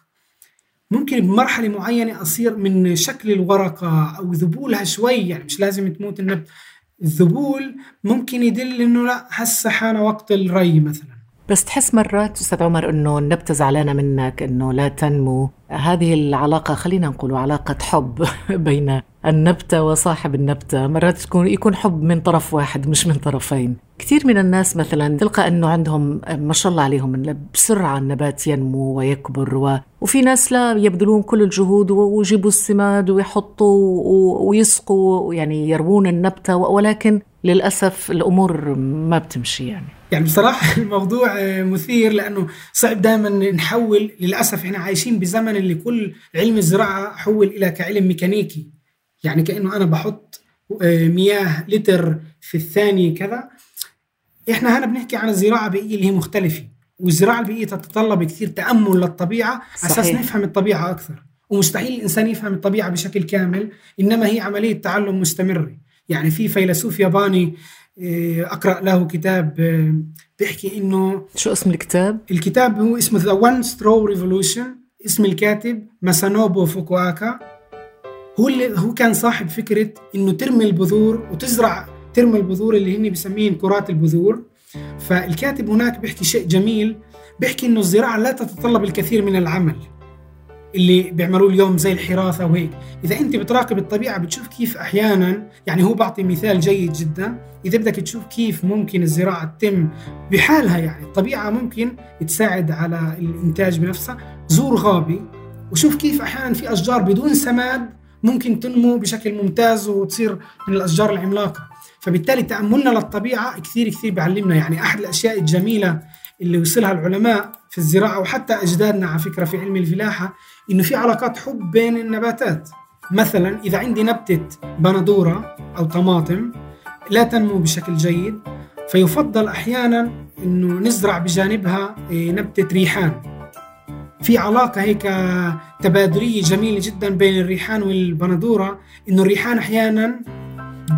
ممكن 0.92 1.20
بمرحلة 1.20 1.70
معينة 1.70 2.22
أصير 2.22 2.58
من 2.58 2.96
شكل 2.96 3.32
الورقة 3.32 4.15
أو 4.20 4.32
ذبولها 4.32 4.84
شوي 4.84 5.13
يعني 5.13 5.44
مش 5.44 5.60
لازم 5.60 5.94
تموت 5.94 6.20
النبت 6.20 6.48
الذبول 7.03 7.75
ممكن 8.03 8.44
يدل 8.44 8.82
إنه 8.82 9.06
لا 9.06 9.27
هسه 9.32 9.70
حان 9.70 9.96
وقت 9.96 10.32
الري 10.32 10.80
مثلا. 10.80 11.13
بس 11.50 11.65
تحس 11.65 11.94
مرات 11.94 12.38
أستاذ 12.38 12.63
عمر 12.63 12.89
إنه 12.89 13.18
النبتة 13.20 13.53
زعلانة 13.53 13.94
منك 13.94 14.44
إنه 14.44 14.74
لا 14.74 14.88
تنمو. 14.88 15.50
هذه 15.67 16.13
العلاقة 16.13 16.74
خلينا 16.74 17.08
نقول 17.08 17.36
علاقة 17.36 17.77
حب 17.82 18.27
بين 18.50 19.01
النبتة 19.25 19.84
وصاحب 19.84 20.36
النبتة. 20.36 20.88
مرات 20.88 21.17
تكون 21.17 21.48
يكون 21.48 21.75
حب 21.75 22.03
من 22.03 22.22
طرف 22.22 22.53
واحد 22.53 22.88
مش 22.88 23.08
من 23.08 23.13
طرفين. 23.13 23.77
كثير 24.00 24.27
من 24.27 24.38
الناس 24.38 24.77
مثلا 24.77 25.17
تلقى 25.17 25.48
أنه 25.48 25.67
عندهم 25.67 26.22
ما 26.38 26.53
شاء 26.53 26.72
الله 26.72 26.84
عليهم 26.84 27.38
بسرعة 27.53 27.98
النبات 27.98 28.48
ينمو 28.48 28.93
ويكبر 28.93 29.58
و... 29.58 29.79
وفي 30.01 30.22
ناس 30.22 30.51
لا 30.51 30.72
يبذلون 30.72 31.22
كل 31.22 31.41
الجهود 31.41 31.91
ويجيبوا 31.91 32.50
السماد 32.50 33.10
ويحطوا 33.10 34.03
ويسقوا 34.50 35.34
يعني 35.34 35.70
يروون 35.70 36.08
النبتة 36.08 36.55
ولكن 36.55 37.22
للأسف 37.43 38.12
الأمور 38.12 38.75
ما 38.77 39.17
بتمشي 39.17 39.67
يعني. 39.67 39.88
يعني 40.12 40.25
بصراحة 40.25 40.77
الموضوع 40.82 41.34
مثير 41.63 42.12
لأنه 42.12 42.48
صعب 42.74 43.01
دائما 43.01 43.29
نحول 43.29 44.12
للأسف 44.20 44.65
إحنا 44.65 44.77
عايشين 44.77 45.20
بزمن 45.20 45.52
اللي 45.55 45.75
كل 45.75 46.13
علم 46.36 46.57
الزراعة 46.57 47.15
حول 47.15 47.48
إلى 47.48 47.72
كعلم 47.72 48.07
ميكانيكي. 48.07 48.67
يعني 49.24 49.43
كأنه 49.43 49.75
أنا 49.75 49.86
بحط 49.86 50.41
آه، 50.81 51.07
مياه 51.07 51.65
لتر 51.67 52.19
في 52.41 52.57
الثانية 52.57 53.15
كذا. 53.15 53.50
إحنا 54.51 54.77
هنا 54.77 54.86
بنحكي 54.86 55.15
عن 55.15 55.29
الزراعة 55.29 55.65
البيئيه 55.65 55.95
اللي 55.95 56.05
هي 56.05 56.12
مختلفة 56.12 56.63
والزراعة 57.00 57.39
البيئية 57.39 57.65
تتطلب 57.65 58.24
كثير 58.24 58.48
تأمل 58.48 59.00
للطبيعة 59.00 59.62
على 59.83 59.91
أساس 59.91 60.07
نفهم 60.07 60.43
الطبيعة 60.43 60.91
أكثر. 60.91 61.24
ومستحيل 61.50 61.93
الإنسان 61.93 62.27
يفهم 62.27 62.53
الطبيعة 62.53 62.89
بشكل 62.89 63.24
كامل 63.24 63.72
إنما 64.00 64.27
هي 64.27 64.39
عملية 64.39 64.81
تعلم 64.81 65.19
مستمرة. 65.19 65.77
يعني 66.10 66.31
في 66.31 66.48
فيلسوف 66.48 67.00
ياباني 67.00 67.55
آه، 68.01 68.43
أقرأ 68.43 68.81
له 68.81 69.07
كتاب 69.07 69.60
آه، 69.60 69.93
بيحكي 70.39 70.77
إنه 70.77 71.25
شو 71.36 71.51
اسم 71.51 71.69
الكتاب؟ 71.69 72.19
الكتاب 72.31 72.79
هو 72.79 72.98
اسمه 72.98 73.19
The 73.19 73.41
One 73.41 73.67
Straw 73.67 74.15
Revolution. 74.15 74.83
اسم 75.05 75.25
الكاتب 75.25 75.88
ماسانوبو 76.01 76.65
فوكوآكا 76.65 77.39
هو 78.39 78.48
اللي 78.48 78.79
هو 78.79 78.93
كان 78.93 79.13
صاحب 79.13 79.50
فكرة 79.50 79.89
إنه 80.15 80.31
ترمي 80.31 80.65
البذور 80.65 81.27
وتزرع 81.31 81.88
ترمي 82.13 82.38
البذور 82.38 82.75
اللي 82.75 82.98
هن 82.98 83.12
بسميهم 83.12 83.55
كرات 83.55 83.89
البذور. 83.89 84.43
فالكاتب 85.00 85.69
هناك 85.69 86.00
بيحكي 86.00 86.25
شيء 86.25 86.48
جميل 86.48 86.98
بيحكي 87.39 87.65
إنه 87.65 87.79
الزراعة 87.79 88.17
لا 88.17 88.31
تتطلب 88.31 88.83
الكثير 88.83 89.25
من 89.25 89.36
العمل 89.36 89.75
اللي 90.75 91.03
بيعملوه 91.03 91.50
اليوم 91.50 91.77
زي 91.77 91.91
الحراثة 91.91 92.45
وهيك. 92.45 92.72
إذا 93.03 93.19
أنت 93.19 93.36
بتراقب 93.36 93.77
الطبيعة 93.77 94.17
بتشوف 94.17 94.48
كيف 94.48 94.77
أحيانا 94.77 95.48
يعني 95.67 95.83
هو 95.83 95.93
بعطي 95.93 96.24
مثال 96.24 96.60
جيد 96.60 96.93
جدا 96.93 97.38
إذا 97.65 97.77
بدك 97.77 97.95
تشوف 97.95 98.25
كيف 98.25 98.65
ممكن 98.65 99.03
الزراعة 99.03 99.57
تتم 99.60 99.89
بحالها 100.31 100.77
يعني 100.77 101.05
الطبيعة 101.05 101.50
ممكن 101.50 101.95
تساعد 102.27 102.72
على 102.72 103.15
الإنتاج 103.19 103.79
بنفسها. 103.79 104.33
زور 104.47 104.75
غابي. 104.75 105.21
وشوف 105.71 105.95
كيف 105.95 106.21
أحيانا 106.21 106.53
في 106.53 106.73
أشجار 106.73 107.01
بدون 107.01 107.33
سماد 107.33 107.89
ممكن 108.23 108.59
تنمو 108.59 108.97
بشكل 108.97 109.33
ممتاز 109.43 109.88
وتصير 109.89 110.38
من 110.67 110.75
الأشجار 110.75 111.13
العملاقة. 111.13 111.62
فبالتالي 112.00 112.43
تأملنا 112.43 112.89
للطبيعة 112.89 113.59
كثير 113.59 113.89
كثير 113.89 114.13
بيعلمنا. 114.13 114.55
يعني 114.55 114.81
أحد 114.81 115.00
الأشياء 115.00 115.39
الجميلة 115.39 116.00
اللي 116.41 116.57
وصلها 116.57 116.91
العلماء 116.91 117.51
في 117.69 117.77
الزراعة 117.77 118.19
وحتى 118.19 118.53
أجدادنا 118.53 119.07
على 119.07 119.19
فكرة 119.19 119.45
في 119.45 119.57
علم 119.57 119.75
الفلاحة 119.75 120.33
إنه 120.71 120.83
في 120.83 120.95
علاقات 120.95 121.38
حب 121.38 121.71
بين 121.71 121.97
النباتات. 121.97 122.69
مثلا 123.12 123.62
إذا 123.65 123.77
عندي 123.77 124.03
نبتة 124.03 124.47
بندورة 124.79 125.55
أو 125.77 125.85
طماطم 125.85 126.51
لا 127.09 127.23
تنمو 127.23 127.57
بشكل 127.57 127.95
جيد 127.95 128.39
فيفضل 128.89 129.47
أحيانا 129.47 130.12
إنه 130.43 130.79
نزرع 130.79 131.17
بجانبها 131.17 131.95
إيه، 132.12 132.31
نبتة 132.31 132.67
ريحان. 132.73 133.33
في 134.24 134.38
علاقة 134.38 134.82
هيك 134.82 135.01
تبادلية 135.82 136.42
جميلة 136.42 136.80
جدا 136.84 137.10
بين 137.10 137.42
الريحان 137.42 137.84
والبندورة 137.84 138.80
إنه 139.10 139.22
الريحان 139.22 139.58
أحيانا 139.58 140.20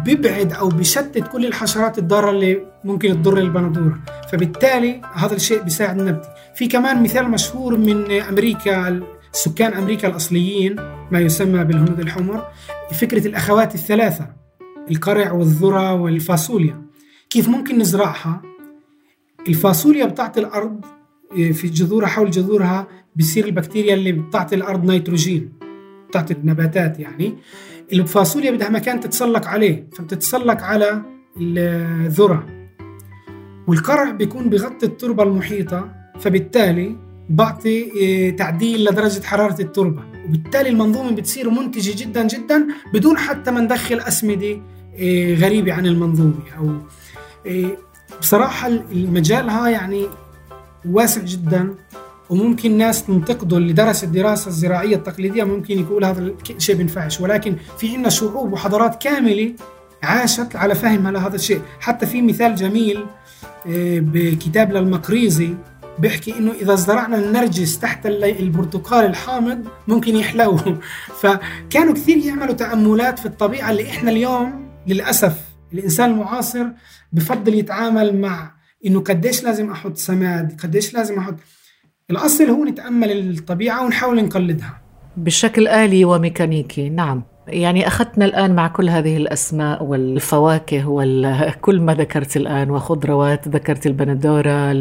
بيبعد 0.05 0.53
أو 0.53 0.69
بيشتت 0.69 1.27
كل 1.27 1.45
الحشرات 1.45 1.97
الضارة 1.97 2.29
اللي 2.31 2.61
ممكن 2.83 3.09
تضر 3.09 3.37
البندورة. 3.37 3.99
فبالتالي 4.31 5.01
هذا 5.13 5.35
الشيء 5.35 5.63
بيساعد 5.63 5.99
النبتة. 5.99 6.29
في 6.55 6.67
كمان 6.67 7.03
مثال 7.03 7.29
مشهور 7.29 7.77
من 7.77 8.11
أمريكا 8.11 9.03
سكان 9.31 9.73
أمريكا 9.73 10.07
الأصليين 10.07 10.75
ما 11.11 11.19
يسمى 11.19 11.63
بالهنود 11.63 11.99
الحمر 11.99 12.47
فكرة 12.91 13.27
الأخوات 13.27 13.75
الثلاثة 13.75 14.27
القرع 14.91 15.31
والذرة 15.31 15.93
والفاصوليا. 15.93 16.81
كيف 17.29 17.49
ممكن 17.49 17.77
نزرعها؟ 17.77 18.41
الفاصوليا 19.47 20.05
بتعطي 20.05 20.39
الأرض 20.39 20.85
في 21.35 21.67
جذورها 21.67 22.07
حول 22.07 22.31
جذورها 22.31 22.87
بصير 23.15 23.45
البكتيريا 23.45 23.93
اللي 23.93 24.11
بتعطي 24.11 24.55
الأرض 24.55 24.91
نيتروجين 24.91 25.53
بتعطي 26.09 26.33
النباتات 26.33 26.99
يعني. 26.99 27.35
الفاصوليا 27.93 28.51
بدها 28.51 28.69
مكان 28.69 28.99
تتسلق 28.99 29.47
عليه 29.47 29.87
فبتتسلق 29.97 30.61
على 30.63 31.01
الذرة. 31.37 32.45
والقرع 33.67 34.11
بيكون 34.11 34.49
بغطي 34.49 34.85
التربة 34.85 35.23
المحيطة 35.23 35.91
فبالتالي 36.19 36.95
بعطي 37.29 37.91
آه، 38.01 38.29
تعديل 38.29 38.85
لدرجة 38.85 39.23
حرارة 39.23 39.61
التربة. 39.61 40.03
وبالتالي 40.27 40.69
المنظومة 40.69 41.11
بتصير 41.11 41.49
منتجة 41.49 42.03
جدا 42.03 42.27
جدا 42.27 42.67
بدون 42.93 43.17
حتى 43.17 43.51
ما 43.51 43.61
ندخل 43.61 43.99
أسمدة 43.99 44.61
آه، 44.99 45.33
غريبة 45.35 45.73
عن 45.73 45.85
المنظومة. 45.85 46.39
أو 46.57 46.73
آه، 47.47 47.77
بصراحة 48.19 48.67
المجال 48.67 49.49
ها 49.49 49.69
يعني 49.69 50.05
واسع 50.85 51.21
جدا. 51.21 51.75
وممكن 52.29 52.77
ناس 52.77 53.05
تنتقده 53.05 53.57
اللي 53.57 53.73
درس 53.73 54.03
الدراسة 54.03 54.47
الزراعية 54.47 54.95
التقليدية 54.95 55.43
ممكن 55.43 55.79
يقول 55.79 56.05
هذا 56.05 56.33
الشيء 56.49 56.75
بينفعش 56.75 57.21
ولكن 57.21 57.55
في 57.77 57.89
عندنا 57.95 58.09
شعوب 58.09 58.53
وحضارات 58.53 59.01
كاملة 59.01 59.53
عاشت 60.03 60.55
على 60.55 60.75
فهم 60.75 61.07
على 61.07 61.19
هذا 61.19 61.35
الشيء. 61.35 61.61
حتى 61.79 62.05
في 62.05 62.21
مثال 62.21 62.55
جميل 62.55 63.05
آه، 63.67 63.99
بكتاب 63.99 64.71
للمقريزي 64.71 65.53
بيحكي 65.99 66.37
إنه 66.37 66.51
إذا 66.51 66.75
زرعنا 66.75 67.17
النرجس 67.17 67.79
تحت 67.79 68.05
البرتقال 68.05 69.05
الحامض 69.05 69.67
ممكن 69.87 70.15
يحلو 70.15 70.57
فكانوا 71.21 71.93
كثير 71.93 72.17
يعملوا 72.17 72.53
تأملات 72.53 73.19
في 73.19 73.25
الطبيعة 73.25 73.71
اللي 73.71 73.89
إحنا 73.89 74.11
اليوم 74.11 74.69
للأسف 74.87 75.33
الإنسان 75.73 76.11
المعاصر 76.11 76.65
بفضل 77.13 77.53
يتعامل 77.53 78.21
مع 78.21 78.51
إنه 78.85 78.99
قديش 78.99 79.43
لازم 79.43 79.71
أحط 79.71 79.97
سماد 79.97 80.61
قديش 80.61 80.93
لازم 80.93 81.19
أحط 81.19 81.35
الأصل 82.11 82.43
هو 82.43 82.63
نتأمل 82.63 83.11
الطبيعة 83.11 83.85
ونحاول 83.85 84.23
نقلدها. 84.25 84.81
بشكل 85.17 85.67
آلي 85.67 86.05
وميكانيكي 86.05 86.89
نعم. 86.89 87.23
يعني 87.47 87.87
أخذنا 87.87 88.25
الآن 88.25 88.55
مع 88.55 88.67
كل 88.67 88.89
هذه 88.89 89.17
الأسماء 89.17 89.83
والفواكه 89.83 90.83
وكل 90.87 91.81
ما 91.85 91.93
ذكرت 91.93 92.37
الآن 92.37 92.69
وخضروات 92.71 93.47
ذكرت 93.47 93.87
البندورة 93.87 94.71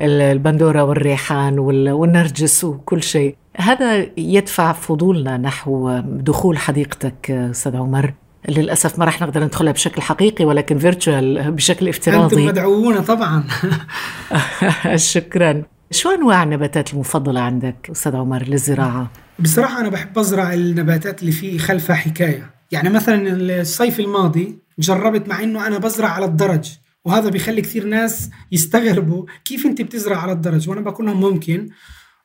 البندورة 0.00 0.84
والريحان 0.84 1.58
والنرجس 1.58 2.64
وكل 2.64 3.02
شيء. 3.02 3.36
هذا 3.56 4.06
يدفع 4.16 4.72
فضولنا 4.72 5.36
نحو 5.36 6.00
دخول 6.04 6.58
حديقتك 6.58 7.30
أستاذ 7.30 7.76
عمر. 7.76 8.14
للأسف 8.48 8.98
ما 8.98 9.04
راح 9.04 9.22
نقدر 9.22 9.44
ندخلها 9.44 9.72
بشكل 9.72 10.02
حقيقي 10.02 10.44
ولكن 10.44 10.78
فيرتشوال 10.78 11.50
بشكل 11.56 11.88
افتراضي. 11.88 12.34
أنتم 12.34 12.46
مدعوون 12.46 13.00
طبعا. 13.00 13.44
شكرا. 14.96 15.62
شو 15.92 16.10
أنواع 16.10 16.42
النباتات 16.42 16.92
المفضلة 16.92 17.40
عندك 17.40 17.90
أستاذ 17.90 18.16
عمر 18.16 18.42
للزراعة؟ 18.42 19.10
بصراحة 19.38 19.80
أنا 19.80 19.88
بحب 19.88 20.18
أزرع 20.18 20.54
النباتات 20.54 21.20
اللي 21.20 21.32
في 21.32 21.58
خلفها 21.58 21.96
حكاية. 21.96 22.50
يعني 22.70 22.90
مثلا 22.90 23.32
الصيف 23.60 24.00
الماضي 24.00 24.58
جربت 24.78 25.28
مع 25.28 25.42
إنه 25.42 25.66
أنا 25.66 25.78
بزرع 25.78 26.08
على 26.08 26.24
الدرج 26.24 26.72
وهذا 27.04 27.28
بيخلي 27.30 27.62
كثير 27.62 27.86
ناس 27.86 28.30
يستغربوا 28.52 29.26
كيف 29.44 29.66
أنت 29.66 29.82
بتزرع 29.82 30.16
على 30.16 30.32
الدرج؟ 30.32 30.68
وأنا 30.68 30.80
بقول 30.80 31.06
لهم 31.06 31.20
ممكن. 31.20 31.68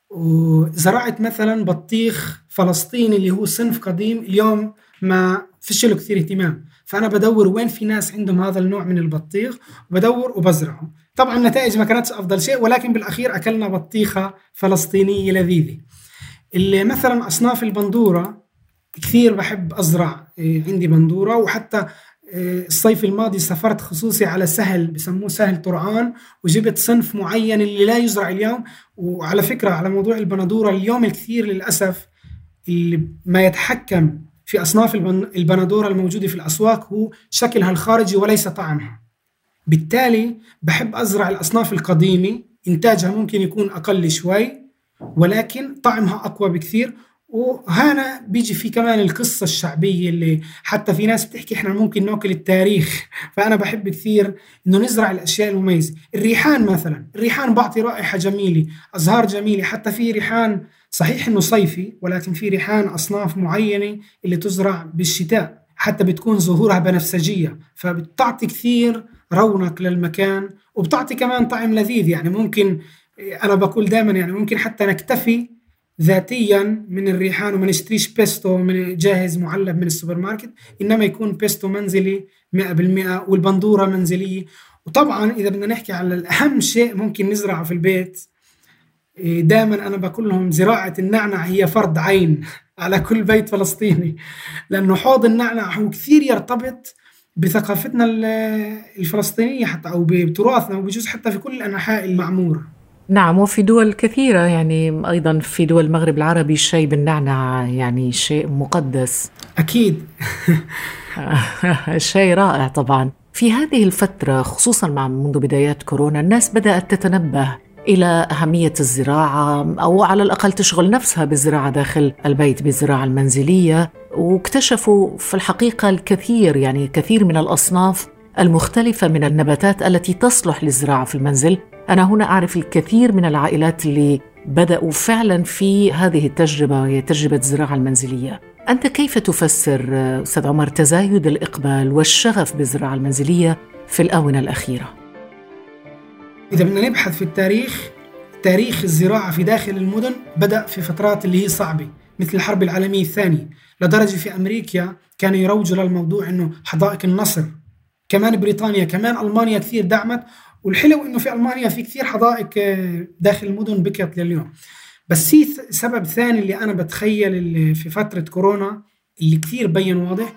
وزرعت 0.10 1.22
مثلا 1.22 1.66
بطيخ 1.66 2.44
فلسطيني 2.50 3.16
اللي 3.16 3.32
هو 3.32 3.46
صنف 3.46 3.80
قديم 3.80 4.18
اليوم 4.18 4.74
ما 5.02 5.42
فيش 5.62 5.86
له 5.86 5.96
كثير 5.96 6.18
اهتمام. 6.18 6.66
فأنا 6.86 7.08
بدور 7.08 7.48
وين 7.48 7.68
في 7.68 7.86
ناس 7.86 8.14
عندهم 8.14 8.42
هذا 8.42 8.60
النوع 8.60 8.84
من 8.84 8.98
البطيخ 8.98 9.58
وبدور 9.92 10.32
وبزرعه. 10.36 10.92
طبعا 11.18 11.38
النتائج 11.38 11.78
ما 11.78 11.84
كانتش 11.84 12.12
أفضل 12.12 12.42
شيء 12.42 12.62
ولكن 12.62 12.94
بالأخير 12.94 13.36
أكلنا 13.36 13.68
بطيخة 13.68 14.34
فلسطينية 14.54 15.32
لذيذة. 15.32 15.78
اللي 16.56 16.84
مثلا 16.84 17.28
أصناف 17.28 17.64
البندورة 17.64 18.44
كثير 18.94 19.34
بحب 19.34 19.74
أزرع 19.74 20.28
إيه، 20.40 20.64
عندي 20.68 20.88
بندورة 20.88 21.38
وحتى 21.38 21.86
إيه، 22.34 22.68
الصيف 22.68 23.04
الماضي 23.04 23.40
سافرت 23.40 23.82
خصوصي 23.82 24.26
على 24.26 24.48
سهل 24.48 24.88
بسموه 24.88 25.28
سهل 25.28 25.62
طرعان 25.62 26.14
وجبت 26.44 26.78
صنف 26.78 27.16
معين 27.16 27.62
اللي 27.62 27.86
لا 27.86 27.98
يزرع 27.98 28.30
اليوم. 28.30 28.64
وعلى 28.98 29.42
فكرة 29.42 29.70
على 29.70 29.90
موضوع 29.90 30.18
البندورة 30.18 30.70
اليوم 30.70 31.06
الكثير 31.06 31.46
للأسف 31.46 32.08
اللي 32.68 33.08
ما 33.26 33.46
يتحكم 33.46 34.20
في 34.46 34.62
أصناف 34.62 34.96
البندورة 35.36 35.88
الموجودة 35.88 36.28
في 36.28 36.36
الأسواق 36.36 36.94
هو 36.94 37.12
شكلها 37.30 37.72
الخارجي 37.72 38.16
وليس 38.16 38.48
طعمها. 38.48 39.07
بالتالي 39.68 40.36
بحب 40.62 40.96
أزرع 40.96 41.30
الأصناف 41.30 41.74
القديمة 41.74 42.42
إنتاجها 42.68 43.12
ممكن 43.12 43.42
يكون 43.42 43.70
أقل 43.70 44.12
شوي 44.12 44.52
ولكن 45.18 45.76
طعمها 45.76 46.16
أقوى 46.16 46.50
بكثير. 46.50 46.94
وهنا 47.28 48.22
بيجي 48.28 48.54
في 48.54 48.70
كمان 48.70 49.00
القصة 49.00 49.44
الشعبية 49.44 50.10
اللي 50.10 50.42
حتى 50.64 50.94
في 50.94 51.06
ناس 51.06 51.26
بتحكي 51.26 51.56
إحنا 51.56 51.70
ممكن 51.70 52.06
نأكل 52.06 52.32
التاريخ. 52.32 53.08
فأنا 53.36 53.56
بحب 53.56 53.90
كثير 53.90 54.36
إنه 54.68 54.78
نزرع 54.78 55.12
الأشياء 55.12 55.52
المميزة. 55.52 55.96
الريحان 56.16 56.66
مثلا 56.66 57.08
الريحان 57.16 57.54
بعطي 57.54 57.82
رائحة 57.82 58.18
جميلة 58.18 58.66
أزهار 58.96 59.26
جميلة. 59.26 59.64
حتى 59.64 59.92
في 59.92 60.12
ريحان 60.12 60.64
صحيح 60.90 61.28
إنه 61.28 61.40
صيفي 61.40 61.94
ولكن 62.02 62.34
في 62.34 62.50
ريحان 62.50 62.88
أصناف 62.88 63.38
معينة 63.38 64.00
اللي 64.26 64.38
تزرع 64.38 64.90
بالشتاء. 64.94 65.68
حتى 65.76 66.04
بتكون 66.04 66.40
زهورها 66.40 66.80
بنفسجية 66.80 67.60
فبتعطي 67.76 68.48
كثير 68.48 69.06
رونق 69.34 69.82
للمكان 69.82 70.50
وبتعطي 70.76 71.16
كمان 71.16 71.48
طعم 71.48 71.74
لذيذ. 71.74 72.10
يعني 72.10 72.30
ممكن 72.30 72.80
أنا 73.44 73.56
بقول 73.56 73.86
دائما 73.86 74.12
يعني 74.12 74.32
ممكن 74.32 74.58
حتى 74.58 74.86
نكتفي 74.86 75.50
ذاتيا 76.02 76.86
من 76.90 77.08
الريحان 77.08 77.54
وما 77.54 77.66
نشتريش 77.66 78.08
بيستو 78.08 78.58
من 78.58 78.98
جاهز 78.98 79.38
معلب 79.38 79.78
من 79.78 79.88
السوبر 79.88 80.18
ماركت 80.18 80.54
إنما 80.82 81.06
يكون 81.06 81.32
بيستو 81.32 81.68
منزلي 81.68 82.28
100% 82.56 82.60
والبندورة 83.28 83.86
منزلية. 83.86 84.46
وطبعا 84.86 85.32
إذا 85.32 85.50
بدنا 85.50 85.66
نحكي 85.66 85.94
على 85.94 86.16
الأهم 86.16 86.60
شيء 86.60 86.96
ممكن 86.96 87.30
نزرعه 87.30 87.64
في 87.64 87.72
البيت 87.72 88.28
دائما 89.24 89.88
أنا 89.88 89.98
بقول 89.98 90.30
لهم 90.30 90.52
زراعة 90.52 90.94
النعنع 91.00 91.38
هي 91.38 91.68
فرض 91.68 91.98
عين 91.98 92.42
على 92.80 93.00
كل 93.00 93.24
بيت 93.24 93.50
فلسطيني 93.50 94.18
لأنه 94.70 94.96
حوض 94.96 95.26
النعنع 95.26 95.74
هو 95.74 95.90
كثير 95.90 96.22
يرتبط 96.22 96.96
بثقافتنا 97.38 98.06
الفلسطينية 98.98 99.66
حتى 99.66 99.90
أو 99.90 100.04
بتراثنا 100.04 100.78
وبجوز 100.78 101.08
حتى 101.08 101.32
في 101.32 101.38
كل 101.38 101.56
الأنحاء 101.56 102.06
المعمورة. 102.06 102.62
نعم 103.10 103.40
وفي 103.40 103.62
دول 103.62 103.94
كثيرة 103.94 104.40
يعني 104.40 105.10
أيضا 105.10 105.40
في 105.40 105.66
دول 105.66 105.86
المغرب 105.86 106.18
العربي 106.18 106.54
الشاي 106.54 106.86
بالنعنع 106.86 107.68
يعني 107.68 108.12
شيء 108.12 108.48
مقدس. 108.48 109.32
أكيد. 109.58 110.04
شيء 111.98 112.34
رائع 112.34 112.68
طبعا. 112.68 113.12
في 113.34 113.52
هذه 113.52 113.84
الفترة 113.84 114.42
خصوصا 114.42 114.88
مع 114.88 115.08
منذ 115.08 115.40
بدايات 115.40 115.84
كورونا 115.84 116.20
الناس 116.20 116.50
بدأت 116.50 116.96
تتنبه 116.96 117.58
إلى 117.88 118.28
أهمية 118.32 118.74
الزراعة 118.80 119.76
أو 119.80 120.04
على 120.04 120.24
الأقل 120.24 120.52
تشغل 120.52 120.90
نفسها 120.90 121.26
بالزراعة 121.26 121.70
داخل 121.70 122.14
البيت 122.26 122.64
بالزراعة 122.64 123.04
المنزلية. 123.04 123.92
واكتشفوا 124.18 125.18
في 125.18 125.34
الحقيقة 125.34 125.90
الكثير 125.90 126.56
يعني 126.58 126.88
كثير 126.88 127.26
من 127.26 127.38
الأصناف 127.38 128.08
المختلفة 128.40 129.08
من 129.08 129.24
النباتات 129.24 129.82
التي 129.82 130.14
تصلح 130.14 130.64
للزراعة 130.64 131.06
في 131.06 131.16
المنزل. 131.16 131.58
أنا 131.90 132.04
هنا 132.04 132.26
أعرف 132.26 132.58
الكثير 132.58 133.12
من 133.12 133.26
العائلات 133.26 133.86
اللي 133.86 134.22
بدأوا 134.46 134.92
فعلا 134.92 135.44
في 135.44 135.94
هذه 135.94 136.28
التجربة 136.28 136.82
وهي 136.82 137.02
تجربة 137.02 137.36
الزراعة 137.38 137.76
المنزلية. 137.76 138.42
أنت 138.70 138.88
كيف 138.88 139.18
تفسر 139.18 139.86
أستاذ 140.24 140.48
عمر 140.48 140.68
تزايد 140.68 141.28
الإقبال 141.28 141.92
والشغف 141.92 142.56
بالزراعة 142.56 142.94
المنزلية 142.94 143.58
في 143.88 144.02
الآونة 144.02 144.40
الأخيرة؟ 144.40 144.97
إذا 146.54 146.64
بدنا 146.64 146.90
نبحث 146.90 147.16
في 147.16 147.22
التاريخ 147.22 147.90
تاريخ 148.44 148.84
الزراعة 148.84 149.32
في 149.32 149.44
داخل 149.44 149.78
المدن 149.78 150.14
بدأ 150.38 150.66
في 150.66 150.82
فترات 150.82 151.26
اللي 151.26 151.44
هي 151.44 151.48
صعبة 151.48 151.88
مثل 152.20 152.38
الحرب 152.38 152.64
العالمية 152.64 153.02
الثانية 153.02 153.50
لدرجة 153.82 154.16
في 154.16 154.36
أمريكا 154.36 154.96
كانوا 155.18 155.38
يروجوا 155.38 155.84
للموضوع 155.84 156.30
أنه 156.30 156.52
حدائق 156.66 157.00
النصر. 157.04 157.44
كمان 158.10 158.40
بريطانيا 158.40 158.84
كمان 158.84 159.18
ألمانيا 159.18 159.60
كثير 159.60 159.86
دعمت 159.86 160.24
والحلو 160.64 161.06
أنه 161.06 161.18
في 161.18 161.34
ألمانيا 161.34 161.70
في 161.70 161.84
كثير 161.84 162.04
حدائق 162.04 162.50
آه، 162.58 163.08
داخل 163.20 163.48
المدن 163.48 163.84
بكت 163.84 164.18
لليوم. 164.18 164.52
بس 165.10 165.30
في 165.30 165.46
سبب 165.70 166.06
ثاني 166.06 166.40
اللي 166.40 166.56
أنا 166.56 166.74
بتخيل 166.74 167.36
اللي 167.36 167.76
في 167.76 167.90
فترة 167.90 168.22
كورونا 168.22 168.84
اللي 169.22 169.38
كثير 169.38 169.68
بين 169.68 169.98
واضح 169.98 170.34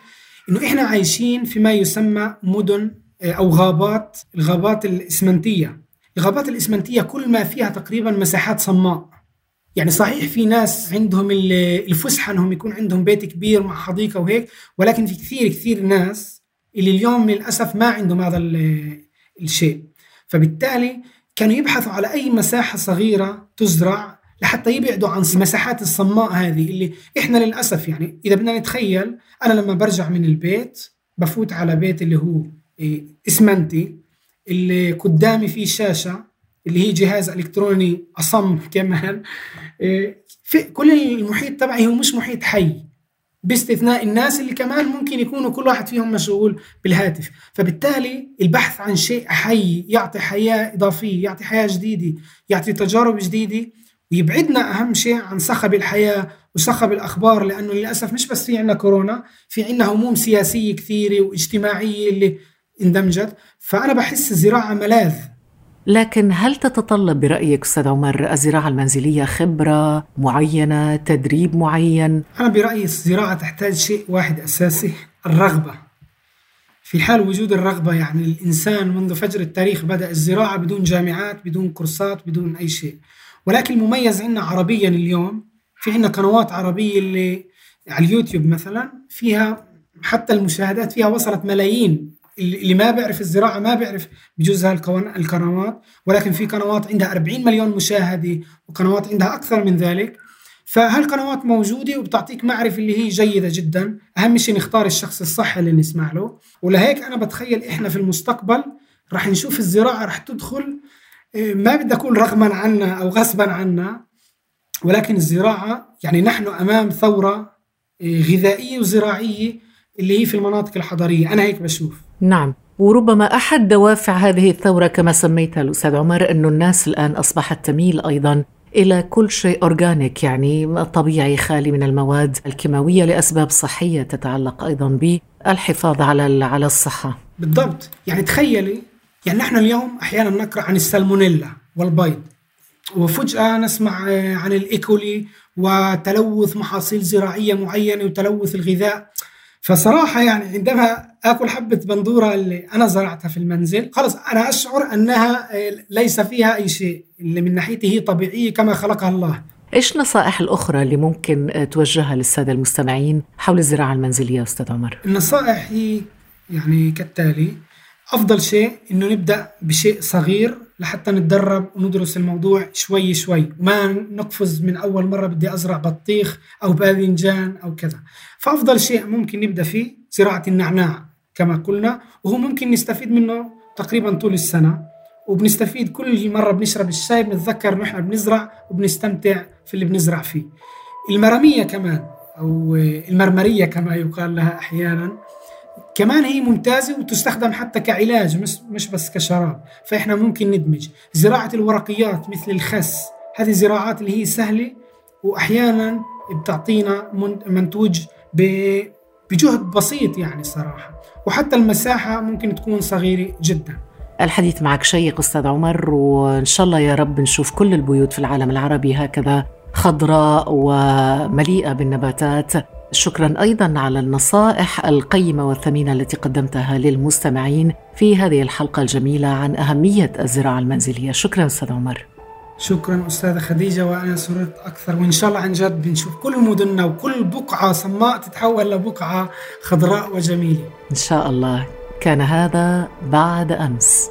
أنه 0.48 0.66
إحنا 0.66 0.82
عايشين 0.82 1.44
في 1.44 1.60
ما 1.60 1.72
يسمى 1.72 2.34
مدن 2.42 2.94
آه، 3.22 3.32
أو 3.32 3.50
غابات 3.50 4.18
الغابات 4.34 4.84
الإسمنتية. 4.84 5.89
الغابات 6.20 6.48
الإسمنتية 6.48 7.02
كل 7.02 7.28
ما 7.28 7.44
فيها 7.44 7.68
تقريبا 7.68 8.10
مساحات 8.10 8.60
صماء. 8.60 9.08
يعني 9.76 9.90
صحيح 9.90 10.24
في 10.28 10.46
ناس 10.46 10.92
عندهم 10.92 11.30
الفسحة 11.30 12.32
إنهم 12.32 12.52
يكون 12.52 12.72
عندهم 12.72 13.04
بيت 13.04 13.24
كبير 13.24 13.62
مع 13.62 13.74
حديقة 13.74 14.20
وهيك 14.20 14.48
ولكن 14.78 15.06
في 15.06 15.14
كثير 15.14 15.48
كثير 15.48 15.82
ناس 15.82 16.42
اللي 16.76 16.90
اليوم 16.90 17.30
للأسف 17.30 17.76
ما 17.76 17.86
عندهم 17.86 18.20
هذا 18.20 18.38
الشيء. 19.42 19.84
فبالتالي 20.26 21.02
كانوا 21.36 21.54
يبحثوا 21.54 21.92
على 21.92 22.12
أي 22.12 22.30
مساحة 22.30 22.78
صغيرة 22.78 23.48
تزرع 23.56 24.20
لحتى 24.42 24.76
يبعدوا 24.76 25.08
عن 25.08 25.22
المساحات 25.34 25.82
الصماء 25.82 26.32
هذه 26.32 26.70
اللي 26.70 26.92
إحنا 27.18 27.38
للأسف 27.38 27.88
يعني 27.88 28.20
إذا 28.24 28.34
بدنا 28.34 28.58
نتخيل 28.58 29.18
أنا 29.44 29.52
لما 29.52 29.74
برجع 29.74 30.08
من 30.08 30.24
البيت 30.24 30.86
بفوت 31.18 31.52
على 31.52 31.76
بيت 31.76 32.02
اللي 32.02 32.16
هو 32.16 32.42
إيه، 32.78 33.06
إسمنتي. 33.28 33.99
اللي 34.48 34.92
قدامي 34.92 35.48
فيه 35.48 35.66
شاشة 35.66 36.24
اللي 36.66 36.88
هي 36.88 36.92
جهاز 36.92 37.28
إلكتروني 37.30 38.04
أصم 38.18 38.58
كمان. 38.70 39.22
إيه، 39.80 40.24
في 40.44 40.62
كل 40.62 40.90
المحيط 40.92 41.60
تبعي 41.60 41.86
هو 41.86 41.94
مش 41.94 42.14
محيط 42.14 42.42
حي. 42.42 42.76
باستثناء 43.42 44.02
الناس 44.04 44.40
اللي 44.40 44.52
كمان 44.54 44.86
ممكن 44.86 45.20
يكونوا 45.20 45.50
كل 45.50 45.66
واحد 45.66 45.86
فيهم 45.88 46.12
مشغول 46.12 46.60
بالهاتف. 46.84 47.30
فبالتالي 47.52 48.28
البحث 48.40 48.80
عن 48.80 48.96
شيء 48.96 49.28
حي 49.28 49.84
يعطي 49.88 50.18
حياة 50.18 50.74
إضافية 50.74 51.24
يعطي 51.24 51.44
حياة 51.44 51.66
جديدة 51.66 52.20
يعطي 52.48 52.72
تجارب 52.72 53.18
جديدة 53.18 53.70
ويبعدنا 54.12 54.80
أهم 54.80 54.94
شيء 54.94 55.14
عن 55.14 55.38
صخب 55.38 55.74
الحياة 55.74 56.28
وصخب 56.54 56.92
الأخبار 56.92 57.44
لأنه 57.44 57.72
للأسف 57.72 58.12
مش 58.12 58.26
بس 58.28 58.46
في 58.46 58.58
عنا 58.58 58.74
كورونا 58.74 59.24
في 59.48 59.64
عنا 59.64 59.92
هموم 59.92 60.14
سياسية 60.14 60.76
كثيرة 60.76 61.20
واجتماعية 61.20 62.10
اللي 62.10 62.38
اندمجت 62.82 63.36
فأنا 63.58 63.92
بحس 63.92 64.30
الزراعة 64.32 64.74
ملاذ. 64.74 65.14
لكن 65.86 66.30
هل 66.32 66.56
تتطلب 66.56 67.20
برأيك 67.20 67.64
أستاذ 67.64 67.88
عمر 67.88 68.32
الزراعة 68.32 68.68
المنزلية 68.68 69.24
خبرة 69.24 70.06
معينة 70.18 70.96
تدريب 70.96 71.56
معين؟ 71.56 72.22
أنا 72.40 72.48
برأيي 72.48 72.84
الزراعة 72.84 73.34
تحتاج 73.34 73.74
شيء 73.74 74.04
واحد 74.08 74.40
أساسي 74.40 74.92
الرغبة. 75.26 75.74
في 76.82 77.00
حال 77.00 77.20
وجود 77.20 77.52
الرغبة 77.52 77.94
يعني 77.94 78.24
الإنسان 78.24 78.88
منذ 78.88 79.14
فجر 79.14 79.40
التاريخ 79.40 79.84
بدأ 79.84 80.10
الزراعة 80.10 80.56
بدون 80.56 80.82
جامعات 80.82 81.44
بدون 81.44 81.70
كورسات 81.70 82.26
بدون 82.26 82.56
أي 82.56 82.68
شيء. 82.68 82.98
ولكن 83.46 83.74
المميز 83.74 84.20
عندنا 84.20 84.40
عربيا 84.40 84.88
اليوم 84.88 85.44
في 85.80 85.90
عندنا 85.90 86.08
قنوات 86.08 86.52
عربية 86.52 86.98
اللي 86.98 87.44
على 87.88 88.06
اليوتيوب 88.06 88.46
مثلا 88.46 88.92
فيها 89.08 89.64
حتى 90.02 90.32
المشاهدات 90.32 90.92
فيها 90.92 91.06
وصلت 91.06 91.44
ملايين. 91.44 92.19
اللي 92.40 92.74
ما 92.74 92.90
بيعرف 92.90 93.20
الزراعة 93.20 93.58
ما 93.58 93.74
بيعرف 93.74 94.08
بجوز 94.38 94.64
القنوات. 94.64 95.82
ولكن 96.06 96.32
في 96.32 96.46
قنوات 96.46 96.86
عندها 96.86 97.12
40 97.12 97.44
مليون 97.44 97.68
مشاهدة 97.68 98.40
وقنوات 98.68 99.08
عندها 99.08 99.34
أكثر 99.34 99.64
من 99.64 99.76
ذلك. 99.76 100.16
فهالقنوات 100.64 101.44
موجودة 101.44 101.98
وبتعطيك 101.98 102.44
معرفة 102.44 102.78
اللي 102.78 102.98
هي 102.98 103.08
جيدة 103.08 103.48
جدا. 103.52 103.98
أهم 104.18 104.38
شيء 104.38 104.56
نختار 104.56 104.86
الشخص 104.86 105.20
الصح 105.20 105.56
اللي 105.56 105.72
نسمع 105.72 106.12
له. 106.12 106.38
ولهيك 106.62 107.02
أنا 107.02 107.16
بتخيل 107.16 107.64
إحنا 107.64 107.88
في 107.88 107.96
المستقبل 107.96 108.64
رح 109.12 109.28
نشوف 109.28 109.58
الزراعة 109.58 110.04
رح 110.04 110.16
تدخل 110.18 110.80
آه، 111.34 111.54
ما 111.54 111.76
بدي 111.76 111.94
أقول 111.94 112.18
رغما 112.18 112.54
عنا 112.54 112.92
أو 112.92 113.08
غصبا 113.08 113.50
عنا 113.52 114.04
ولكن 114.84 115.16
الزراعة 115.16 115.98
يعني 116.02 116.20
نحن 116.22 116.46
أمام 116.46 116.88
ثورة 116.88 117.56
آه، 118.00 118.20
غذائية 118.20 118.78
وزراعية 118.78 119.58
اللي 119.98 120.20
هي 120.20 120.26
في 120.26 120.34
المناطق 120.34 120.76
الحضرية. 120.76 121.32
أنا 121.32 121.42
هيك 121.42 121.62
بشوف. 121.62 122.09
نعم 122.20 122.54
وربما 122.78 123.36
أحد 123.36 123.68
دوافع 123.68 124.12
هذه 124.12 124.50
الثورة 124.50 124.86
كما 124.86 125.12
سميتها 125.12 125.60
الأستاذ 125.60 125.96
عمر 125.96 126.30
انه 126.30 126.48
الناس 126.48 126.88
الآن 126.88 127.10
أصبحت 127.10 127.66
تميل 127.66 128.06
أيضا 128.06 128.44
إلى 128.76 129.02
كل 129.02 129.30
شيء 129.30 129.62
اورجانيك 129.62 130.24
يعني 130.24 130.84
طبيعي 130.84 131.36
خالي 131.36 131.70
من 131.70 131.82
المواد 131.82 132.38
الكيماوية 132.46 133.04
لأسباب 133.04 133.50
صحية 133.50 134.02
تتعلق 134.02 134.64
أيضا 134.64 134.88
بالحفاظ 134.88 136.00
على 136.00 136.44
على 136.44 136.66
الصحة. 136.66 137.18
بالضبط، 137.38 137.90
يعني 138.06 138.22
تخيلي 138.22 138.82
يعني 139.26 139.38
نحن 139.38 139.56
اليوم 139.56 139.98
أحيانا 140.02 140.30
نقرأ 140.30 140.62
عن 140.62 140.76
السالمونيلا 140.76 141.48
والبيض 141.76 142.20
وفجأة 142.96 143.58
نسمع 143.58 143.92
عن 144.36 144.52
الإيكولي 144.52 145.26
وتلوث 145.56 146.56
محاصيل 146.56 147.00
زراعية 147.02 147.54
معينة 147.54 148.04
وتلوث 148.04 148.54
الغذاء 148.54 149.10
فصراحة 149.60 150.22
يعني 150.22 150.44
عندما 150.44 151.10
آكل 151.24 151.48
حبة 151.48 151.76
بندورة 151.76 152.34
اللي 152.34 152.66
أنا 152.74 152.86
زرعتها 152.86 153.28
في 153.28 153.36
المنزل 153.36 153.90
خلص 153.92 154.16
أنا 154.32 154.48
أشعر 154.48 154.94
أنها 154.94 155.48
ليس 155.90 156.20
فيها 156.20 156.56
أي 156.56 156.68
شيء 156.68 157.04
اللي 157.20 157.40
من 157.40 157.54
ناحيتي 157.54 157.94
هي 157.94 158.00
طبيعية 158.00 158.54
كما 158.54 158.74
خلقها 158.74 159.08
الله 159.08 159.42
إيش 159.74 159.96
النصائح 159.96 160.40
الأخرى 160.40 160.82
اللي 160.82 160.96
ممكن 160.96 161.66
توجهها 161.70 162.16
للسادة 162.16 162.52
المستمعين 162.52 163.22
حول 163.38 163.58
الزراعة 163.58 163.92
المنزلية 163.92 164.42
أستاذ 164.42 164.72
عمر؟ 164.72 164.98
النصائح 165.06 165.70
هي 165.70 166.00
يعني 166.50 166.90
كالتالي 166.90 167.52
أفضل 168.12 168.40
شيء 168.40 168.72
إنه 168.90 169.06
نبدأ 169.08 169.50
بشيء 169.62 170.00
صغير 170.00 170.58
لحتى 170.80 171.10
نتدرب 171.10 171.66
وندرس 171.76 172.16
الموضوع 172.16 172.68
شوي 172.72 173.14
شوي 173.14 173.52
ما 173.60 173.92
نقفز 173.92 174.62
من 174.62 174.76
أول 174.76 175.06
مرة 175.06 175.26
بدي 175.26 175.54
أزرع 175.54 175.76
بطيخ 175.76 176.38
أو 176.62 176.72
باذنجان 176.72 177.56
أو 177.64 177.74
كذا. 177.74 177.98
فأفضل 178.38 178.80
شيء 178.80 179.06
ممكن 179.06 179.40
نبدأ 179.40 179.62
فيه 179.62 179.96
زراعة 180.10 180.42
النعناع 180.48 181.04
كما 181.34 181.56
قلنا 181.56 182.00
وهو 182.24 182.36
ممكن 182.36 182.70
نستفيد 182.70 183.10
منه 183.12 183.50
تقريبا 183.76 184.14
طول 184.14 184.34
السنة. 184.34 184.90
وبنستفيد 185.28 185.92
كل 185.92 186.30
مرة 186.32 186.50
بنشرب 186.52 186.88
الشاي 186.88 187.22
بنتذكر 187.22 187.72
إنه 187.72 187.82
إحنا 187.82 188.00
بنزرع 188.00 188.52
وبنستمتع 188.70 189.42
في 189.66 189.74
اللي 189.74 189.84
بنزرع 189.84 190.22
فيه. 190.22 190.42
المرمية 191.10 191.62
كمان 191.62 192.04
أو 192.38 192.76
المرمرية 193.08 193.64
كما 193.64 193.94
يقال 193.94 194.34
لها 194.34 194.58
أحيانا 194.58 195.12
كمان 196.00 196.24
هي 196.24 196.40
ممتازة 196.40 196.98
وتستخدم 196.98 197.52
حتى 197.52 197.80
كعلاج 197.80 198.42
مش 198.42 198.58
مش 198.70 198.88
بس 198.88 199.10
كشراب. 199.10 199.60
فإحنا 199.84 200.14
ممكن 200.14 200.50
ندمج 200.50 200.88
زراعة 201.12 201.50
الورقيات 201.54 202.30
مثل 202.30 202.50
الخس. 202.50 203.06
هذه 203.36 203.50
زراعات 203.50 204.00
اللي 204.00 204.20
هي 204.20 204.24
سهلة 204.24 204.72
وأحيانا 205.22 206.00
بتعطينا 206.40 207.08
منتوج 207.46 208.00
بجهد 208.34 209.60
بسيط 209.76 210.18
يعني 210.18 210.44
صراحة. 210.44 211.02
وحتى 211.26 211.56
المساحة 211.56 212.20
ممكن 212.20 212.54
تكون 212.54 212.80
صغيرة 212.80 213.32
جدا. 213.42 213.78
الحديث 214.20 214.62
معك 214.62 214.82
شيق 214.82 215.18
أستاذ 215.18 215.46
عمر 215.46 215.90
وإن 215.90 216.44
شاء 216.44 216.66
الله 216.66 216.78
يا 216.78 216.94
رب 216.94 217.20
نشوف 217.20 217.50
كل 217.50 217.74
البيوت 217.74 218.12
في 218.12 218.18
العالم 218.18 218.50
العربي 218.50 218.94
هكذا 218.94 219.46
خضراء 219.72 220.44
ومليئة 220.48 221.72
بالنباتات. 221.72 222.52
شكرا 222.92 223.34
أيضا 223.40 223.74
على 223.76 223.98
النصائح 223.98 224.86
القيمة 224.86 225.48
والثمينة 225.48 225.92
التي 225.92 226.16
قدمتها 226.16 226.78
للمستمعين 226.78 227.74
في 227.96 228.16
هذه 228.16 228.42
الحلقة 228.42 228.82
الجميلة 228.82 229.28
عن 229.28 229.56
أهمية 229.56 230.12
الزراعة 230.20 230.58
المنزلية. 230.58 231.12
شكرا 231.12 231.46
أستاذ 231.46 231.72
عمر. 231.72 232.06
شكرا 232.58 233.04
أستاذة 233.06 233.38
خديجة 233.38 233.86
وأنا 233.86 234.16
سررت 234.16 234.54
أكثر 234.64 234.96
وإن 234.96 235.12
شاء 235.12 235.30
الله 235.30 235.40
عن 235.40 235.52
جد 235.52 235.82
بنشوف 235.82 236.16
كل 236.16 236.38
مدننا 236.38 236.84
وكل 236.84 237.24
بقعة 237.24 237.72
صماء 237.72 238.16
تتحول 238.16 238.70
لبقعة 238.70 239.30
خضراء 239.62 240.16
وجميلة. 240.16 240.64
إن 240.90 240.96
شاء 240.96 241.30
الله. 241.30 241.66
كان 242.00 242.20
هذا 242.20 242.88
بعد 243.12 243.52
أمس. 243.52 244.10